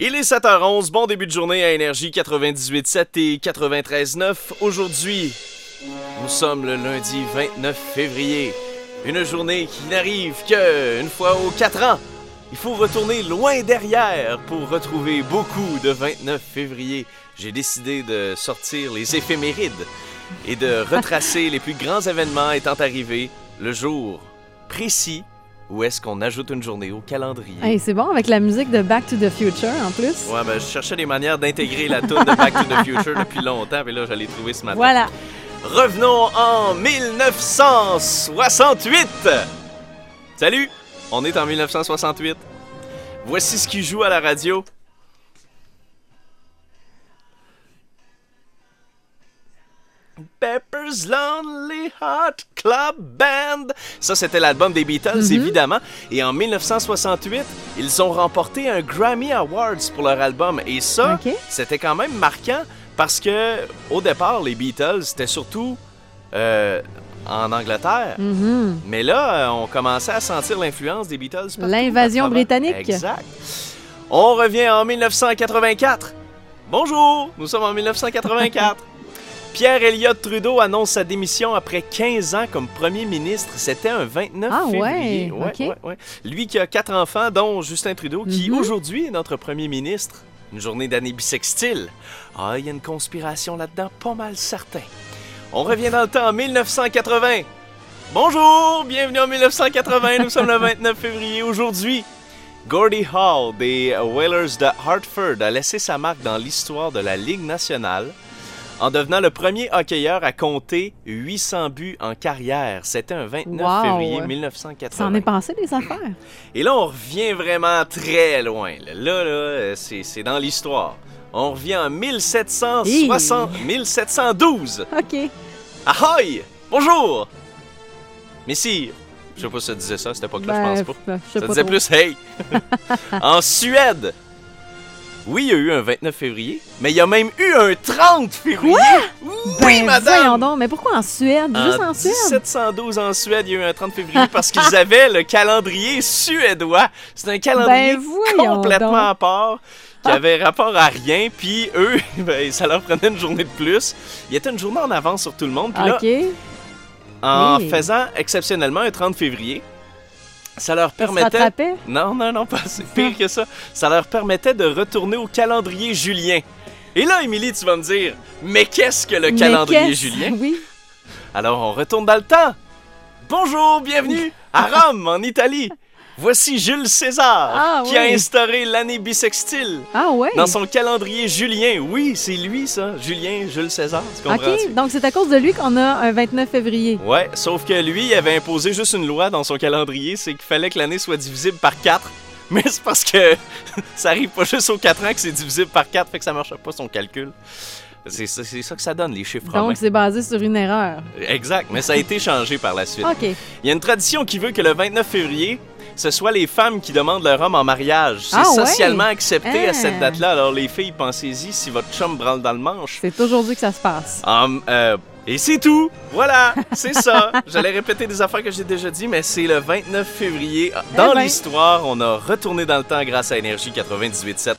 Il 0.00 0.16
est 0.16 0.28
7h11, 0.28 0.90
bon 0.90 1.06
début 1.06 1.28
de 1.28 1.30
journée 1.30 1.62
à 1.62 1.72
Énergie 1.72 2.10
98.7 2.10 3.06
et 3.14 3.36
93.9. 3.36 4.34
Aujourd'hui, 4.60 5.32
nous 6.20 6.28
sommes 6.28 6.66
le 6.66 6.74
lundi 6.74 7.22
29 7.32 7.78
février. 7.94 8.52
Une 9.04 9.22
journée 9.22 9.68
qui 9.68 9.84
n'arrive 9.84 10.34
que 10.48 11.00
une 11.00 11.08
fois 11.08 11.36
aux 11.36 11.52
4 11.52 11.82
ans. 11.84 12.00
Il 12.50 12.58
faut 12.58 12.74
retourner 12.74 13.22
loin 13.22 13.62
derrière 13.62 14.40
pour 14.48 14.68
retrouver 14.68 15.22
beaucoup 15.22 15.78
de 15.84 15.90
29 15.90 16.42
février. 16.42 17.06
J'ai 17.38 17.52
décidé 17.52 18.02
de 18.02 18.34
sortir 18.36 18.92
les 18.92 19.14
éphémérides 19.14 19.86
et 20.44 20.56
de 20.56 20.82
retracer 20.90 21.50
les 21.50 21.60
plus 21.60 21.74
grands 21.74 22.00
événements 22.00 22.50
étant 22.50 22.74
arrivés 22.74 23.30
le 23.60 23.72
jour 23.72 24.20
précis 24.68 25.22
où 25.70 25.82
est-ce 25.82 26.00
qu'on 26.00 26.20
ajoute 26.20 26.50
une 26.50 26.62
journée 26.62 26.92
au 26.92 27.00
calendrier. 27.00 27.56
Hey, 27.62 27.78
c'est 27.78 27.94
bon 27.94 28.10
avec 28.10 28.26
la 28.28 28.40
musique 28.40 28.70
de 28.70 28.82
Back 28.82 29.06
to 29.06 29.16
the 29.16 29.30
Future 29.30 29.70
en 29.84 29.90
plus. 29.90 30.28
Ouais, 30.28 30.44
ben, 30.44 30.60
je 30.60 30.64
cherchais 30.64 30.96
des 30.96 31.06
manières 31.06 31.38
d'intégrer 31.38 31.88
la 31.88 32.00
tune 32.00 32.22
de 32.24 32.36
Back 32.36 32.52
to 32.52 32.64
the 32.64 32.84
Future 32.84 33.18
depuis 33.18 33.40
longtemps, 33.40 33.82
mais 33.84 33.92
là, 33.92 34.06
je 34.06 34.12
l'ai 34.12 34.26
trouvé 34.26 34.52
ce 34.52 34.64
matin. 34.64 34.76
Voilà. 34.76 35.06
Revenons 35.64 36.28
en 36.36 36.74
1968. 36.74 39.08
Salut, 40.36 40.68
on 41.10 41.24
est 41.24 41.36
en 41.36 41.46
1968. 41.46 42.36
Voici 43.26 43.58
ce 43.58 43.66
qui 43.66 43.82
joue 43.82 44.02
à 44.02 44.10
la 44.10 44.20
radio. 44.20 44.62
Pepper's 50.38 51.06
Lonely 51.06 51.63
Heart 52.00 52.46
Club 52.54 52.94
Band. 52.98 53.66
Ça, 54.00 54.14
c'était 54.14 54.40
l'album 54.40 54.72
des 54.72 54.84
Beatles, 54.84 55.32
évidemment. 55.32 55.78
Et 56.10 56.22
en 56.22 56.32
1968, 56.32 57.42
ils 57.78 58.02
ont 58.02 58.12
remporté 58.12 58.68
un 58.68 58.80
Grammy 58.80 59.32
Awards 59.32 59.90
pour 59.94 60.04
leur 60.04 60.20
album. 60.20 60.60
Et 60.66 60.80
ça, 60.80 61.18
c'était 61.48 61.78
quand 61.78 61.94
même 61.94 62.12
marquant 62.14 62.62
parce 62.96 63.20
que, 63.20 63.56
au 63.90 64.00
départ, 64.00 64.42
les 64.42 64.54
Beatles, 64.54 65.02
c'était 65.02 65.26
surtout 65.26 65.76
euh, 66.34 66.80
en 67.28 67.52
Angleterre. 67.52 68.16
Mhm. 68.18 68.80
Mais 68.86 69.02
là, 69.02 69.34
euh, 69.34 69.48
on 69.62 69.66
commençait 69.66 70.12
à 70.12 70.20
sentir 70.20 70.58
l'influence 70.58 71.08
des 71.08 71.18
Beatles. 71.18 71.48
L'invasion 71.58 72.28
britannique. 72.28 72.76
Exact. 72.76 73.24
On 74.10 74.34
revient 74.34 74.68
en 74.70 74.84
1984. 74.84 76.12
Bonjour, 76.70 77.30
nous 77.38 77.46
sommes 77.46 77.62
en 77.62 77.72
1984. 77.72 78.76
Pierre 79.54 79.82
Elliott 79.84 80.20
Trudeau 80.20 80.58
annonce 80.60 80.90
sa 80.90 81.04
démission 81.04 81.54
après 81.54 81.80
15 81.82 82.34
ans 82.34 82.46
comme 82.50 82.66
premier 82.66 83.04
ministre. 83.04 83.52
C'était 83.56 83.88
un 83.88 84.04
29 84.04 84.50
Ah 84.52 84.64
février. 84.68 85.30
ouais, 85.30 85.46
ouais, 85.68 85.74
ouais. 85.84 85.98
Lui 86.24 86.48
qui 86.48 86.58
a 86.58 86.66
quatre 86.66 86.92
enfants, 86.92 87.30
dont 87.30 87.62
Justin 87.62 87.94
Trudeau, 87.94 88.24
qui 88.24 88.50
Mhm. 88.50 88.58
aujourd'hui 88.58 89.06
est 89.06 89.10
notre 89.12 89.36
premier 89.36 89.68
ministre. 89.68 90.22
Une 90.52 90.60
journée 90.60 90.88
d'année 90.88 91.12
bissextile. 91.12 91.88
Ah, 92.36 92.58
il 92.58 92.64
y 92.64 92.68
a 92.68 92.72
une 92.72 92.80
conspiration 92.80 93.56
là-dedans, 93.56 93.90
pas 94.00 94.14
mal 94.14 94.36
certain. 94.36 94.82
On 95.52 95.62
revient 95.62 95.90
dans 95.90 96.02
le 96.02 96.08
temps 96.08 96.26
en 96.28 96.32
1980. 96.32 97.42
Bonjour, 98.12 98.84
bienvenue 98.86 99.20
en 99.20 99.28
1980, 99.28 100.18
nous 100.18 100.30
sommes 100.30 100.48
le 100.48 100.58
29 100.58 100.98
février. 100.98 101.42
Aujourd'hui, 101.44 102.04
Gordie 102.68 103.06
Hall 103.12 103.56
des 103.56 103.96
Whalers 103.96 104.56
de 104.58 104.66
Hartford 104.86 105.40
a 105.40 105.50
laissé 105.50 105.78
sa 105.78 105.96
marque 105.96 106.22
dans 106.22 106.38
l'histoire 106.38 106.90
de 106.90 106.98
la 107.00 107.16
Ligue 107.16 107.44
nationale 107.44 108.12
en 108.80 108.90
devenant 108.90 109.20
le 109.20 109.30
premier 109.30 109.68
hockeyeur 109.72 110.24
à 110.24 110.32
compter 110.32 110.92
800 111.06 111.70
buts 111.70 111.96
en 112.00 112.14
carrière. 112.14 112.80
C'était 112.84 113.14
un 113.14 113.26
29 113.26 113.66
Wow. 113.66 113.82
février 113.82 114.16
Ça 114.18 114.22
en 114.24 114.26
1980. 114.26 115.14
est 115.14 115.20
passé 115.20 115.54
des 115.54 115.72
affaires. 115.72 115.98
Et 116.54 116.62
là, 116.62 116.74
on 116.74 116.86
revient 116.86 117.32
vraiment 117.32 117.84
très 117.88 118.42
loin. 118.42 118.74
Là, 118.94 119.24
là, 119.24 119.74
c'est 119.76 120.22
dans 120.22 120.38
l'histoire. 120.38 120.96
On 121.32 121.52
revient 121.52 121.76
en 121.76 121.90
1760, 121.90 123.50
1712. 123.64 124.86
OK. 124.96 125.16
Ahoy! 125.86 126.42
Bonjour! 126.70 127.28
Messire! 128.46 128.92
Je 129.36 129.42
sais 129.42 129.48
pas 129.48 129.58
si 129.60 129.66
ça 129.66 129.74
disait 129.74 129.98
ça 129.98 130.10
à 130.10 130.14
cette 130.14 130.24
époque-là, 130.24 130.52
Ben, 130.52 130.76
je 130.76 130.82
pense 130.82 130.94
pas. 130.94 131.00
ben, 131.08 131.20
je 131.26 131.32
sais 131.32 131.40
Ça 131.40 131.46
pas 131.46 131.52
disait 131.52 131.62
trop. 131.62 131.70
plus 131.70 131.90
hey! 131.90 132.16
en 133.20 133.40
Suède! 133.42 134.14
Oui, 135.26 135.44
il 135.44 135.48
y 135.48 135.52
a 135.52 135.56
eu 135.56 135.72
un 135.72 135.80
29 135.80 136.14
février, 136.14 136.60
mais 136.82 136.90
il 136.90 136.96
y 136.96 137.00
a 137.00 137.06
même 137.06 137.30
eu 137.38 137.54
un 137.54 137.74
30 137.74 138.32
février! 138.34 138.74
Oui, 139.22 139.32
Ben, 139.46 139.54
voyons 139.60 139.86
madame! 139.86 140.40
donc, 140.40 140.58
mais 140.58 140.68
pourquoi 140.68 140.98
en 140.98 141.02
Suède? 141.02 141.56
Juste 141.64 141.80
en 141.80 141.94
Suède? 141.94 142.12
1712 142.30 142.98
en 142.98 143.12
Suède, 143.14 143.46
il 143.48 143.54
y 143.54 143.56
a 143.56 143.60
eu 143.60 143.62
un 143.64 143.72
30 143.72 143.94
février 143.94 144.26
parce 144.30 144.50
qu'ils 144.50 144.76
avaient 144.76 145.08
le 145.08 145.22
calendrier 145.22 146.02
suédois. 146.02 146.88
C'est 147.14 147.30
un 147.30 147.38
calendrier 147.38 147.96
Ben, 147.96 148.46
complètement 148.46 148.90
donc. 148.90 148.98
à 149.10 149.14
part 149.14 149.58
qui 150.02 150.10
avait 150.10 150.42
rapport 150.44 150.76
à 150.76 150.88
rien, 150.88 151.28
puis 151.34 151.70
eux, 151.74 151.96
ben, 152.18 152.52
ça 152.52 152.66
leur 152.66 152.82
prenait 152.82 153.08
une 153.08 153.18
journée 153.18 153.44
de 153.44 153.48
plus. 153.56 153.94
Il 154.28 154.34
y 154.34 154.36
était 154.36 154.50
une 154.50 154.58
journée 154.58 154.80
en 154.80 154.90
avance 154.90 155.22
sur 155.22 155.32
tout 155.34 155.46
le 155.46 155.52
monde, 155.52 155.72
puis 155.72 155.82
là, 155.82 155.96
OK. 155.96 156.06
en 157.22 157.56
Oui. 157.56 157.70
faisant 157.70 158.04
exceptionnellement 158.14 158.80
un 158.80 158.90
30 158.90 159.16
février, 159.16 159.62
ça 160.56 160.74
leur 160.74 160.92
permettait... 160.92 161.74
Non, 161.86 162.14
non, 162.14 162.32
non, 162.32 162.46
pas 162.46 162.62
c'est 162.66 162.86
pire 162.86 163.16
que 163.16 163.28
ça. 163.28 163.44
Ça 163.72 163.88
leur 163.88 164.06
permettait 164.06 164.54
de 164.54 164.64
retourner 164.64 165.16
au 165.16 165.26
calendrier 165.26 165.94
julien. 165.94 166.40
Et 166.94 167.04
là, 167.04 167.22
Émilie, 167.22 167.52
tu 167.52 167.64
vas 167.64 167.76
me 167.76 167.82
dire, 167.82 168.14
mais 168.42 168.66
qu'est-ce 168.66 169.06
que 169.06 169.16
le 169.16 169.32
Mais 169.32 169.38
calendrier 169.38 169.94
julien? 169.94 170.32
Oui. 170.38 170.60
Alors, 171.34 171.58
on 171.58 171.72
retourne 171.72 172.06
dans 172.06 172.14
le 172.14 172.22
temps. 172.22 172.54
Bonjour, 173.28 173.80
bienvenue 173.80 174.32
à 174.52 174.66
Rome, 174.66 175.08
en 175.08 175.22
Italie. 175.22 175.70
Voici 176.16 176.58
Jules 176.58 176.88
César, 176.88 177.50
Ah, 177.54 177.82
qui 177.84 177.96
a 177.96 178.02
instauré 178.02 178.64
l'année 178.64 179.00
bissextile 179.00 179.80
Ah 179.92 180.10
ouais? 180.12 180.30
dans 180.36 180.46
son 180.46 180.64
calendrier 180.64 181.26
julien. 181.26 181.80
Oui, 181.80 182.12
c'est 182.14 182.36
lui, 182.36 182.68
ça. 182.68 182.96
Julien, 182.98 183.46
Jules 183.48 183.70
César, 183.70 184.04
tu? 184.22 184.28
OK, 184.30 184.74
donc 184.74 184.90
c'est 184.92 185.04
à 185.04 185.10
cause 185.10 185.28
de 185.28 185.36
lui 185.36 185.52
qu'on 185.52 185.76
a 185.76 185.82
un 185.82 186.12
29 186.12 186.48
février. 186.48 187.00
Ouais, 187.04 187.28
sauf 187.34 187.64
que 187.64 187.72
lui, 187.82 188.06
il 188.06 188.14
avait 188.14 188.36
imposé 188.36 188.72
juste 188.72 188.92
une 188.92 189.06
loi 189.06 189.28
dans 189.28 189.42
son 189.42 189.56
calendrier, 189.56 190.14
c'est 190.16 190.32
qu'il 190.34 190.42
fallait 190.42 190.70
que 190.70 190.78
l'année 190.78 190.98
soit 190.98 191.16
divisible 191.16 191.58
par 191.58 191.80
4. 191.80 192.08
Mais 192.50 192.62
c'est 192.66 192.82
parce 192.82 193.02
que 193.02 193.34
ça 193.96 194.10
arrive 194.10 194.28
pas 194.28 194.44
juste 194.44 194.70
aux 194.70 194.78
4 194.78 195.04
ans 195.04 195.12
que 195.12 195.20
c'est 195.20 195.32
divisible 195.32 195.68
par 195.70 195.90
4, 195.90 196.10
fait 196.10 196.18
que 196.20 196.24
ça 196.24 196.32
marche 196.32 196.54
pas 196.54 196.70
son 196.72 196.86
calcul. 196.86 197.32
C'est 198.06 198.26
ça, 198.26 198.42
ça 198.44 198.76
que 198.76 198.82
ça 198.82 198.92
donne, 198.92 199.14
les 199.14 199.24
chiffres. 199.24 199.50
Donc 199.50 199.78
c'est 199.78 199.88
basé 199.88 200.22
sur 200.22 200.40
une 200.40 200.54
erreur. 200.56 201.02
Exact, 201.26 201.68
mais 201.70 201.80
ça 201.80 201.94
a 201.94 201.96
été 201.96 202.18
changé 202.18 202.58
par 202.58 202.74
la 202.74 202.84
suite. 202.84 203.06
OK. 203.06 203.22
Il 203.62 203.66
y 203.66 203.70
a 203.70 203.72
une 203.72 203.80
tradition 203.80 204.26
qui 204.26 204.38
veut 204.38 204.50
que 204.50 204.60
le 204.60 204.74
29 204.74 205.06
février, 205.06 205.58
ce 205.96 206.10
soit 206.10 206.32
les 206.32 206.46
femmes 206.46 206.80
qui 206.80 206.92
demandent 206.92 207.22
leur 207.24 207.40
homme 207.40 207.54
en 207.54 207.64
mariage. 207.64 208.20
C'est 208.30 208.36
Ah 208.36 208.48
ouais? 208.50 208.66
socialement 208.66 209.04
accepté 209.04 209.66
à 209.68 209.72
cette 209.72 209.98
date-là. 210.00 210.30
Alors 210.32 210.52
les 210.52 210.68
filles, 210.68 210.92
pensez-y 210.96 211.52
si 211.52 211.70
votre 211.70 211.90
chum 211.92 212.16
branle 212.16 212.42
dans 212.42 212.52
le 212.52 212.58
manche. 212.58 212.98
C'est 213.00 213.18
aujourd'hui 213.20 213.54
que 213.54 213.60
ça 213.60 213.72
se 213.72 213.80
passe. 213.80 214.22
Hum, 214.26 214.62
euh, 214.68 214.96
et 215.26 215.38
c'est 215.38 215.58
tout. 215.58 215.90
Voilà, 216.12 216.54
c'est 216.72 216.92
ça. 216.92 217.32
J'allais 217.46 217.70
répéter 217.70 218.06
des 218.06 218.20
affaires 218.20 218.42
que 218.42 218.50
j'ai 218.50 218.64
déjà 218.64 218.90
dit, 218.90 219.08
mais 219.08 219.22
c'est 219.22 219.44
le 219.46 219.58
29 219.58 220.06
février. 220.06 220.72
Dans 220.96 221.12
Eh 221.12 221.14
ben. 221.14 221.22
l'histoire, 221.22 221.82
on 221.86 221.98
a 222.00 222.16
retourné 222.18 222.66
dans 222.66 222.76
le 222.78 222.84
temps 222.84 223.02
grâce 223.04 223.32
à 223.32 223.38
Énergie 223.38 223.70
98.7. 223.70 224.56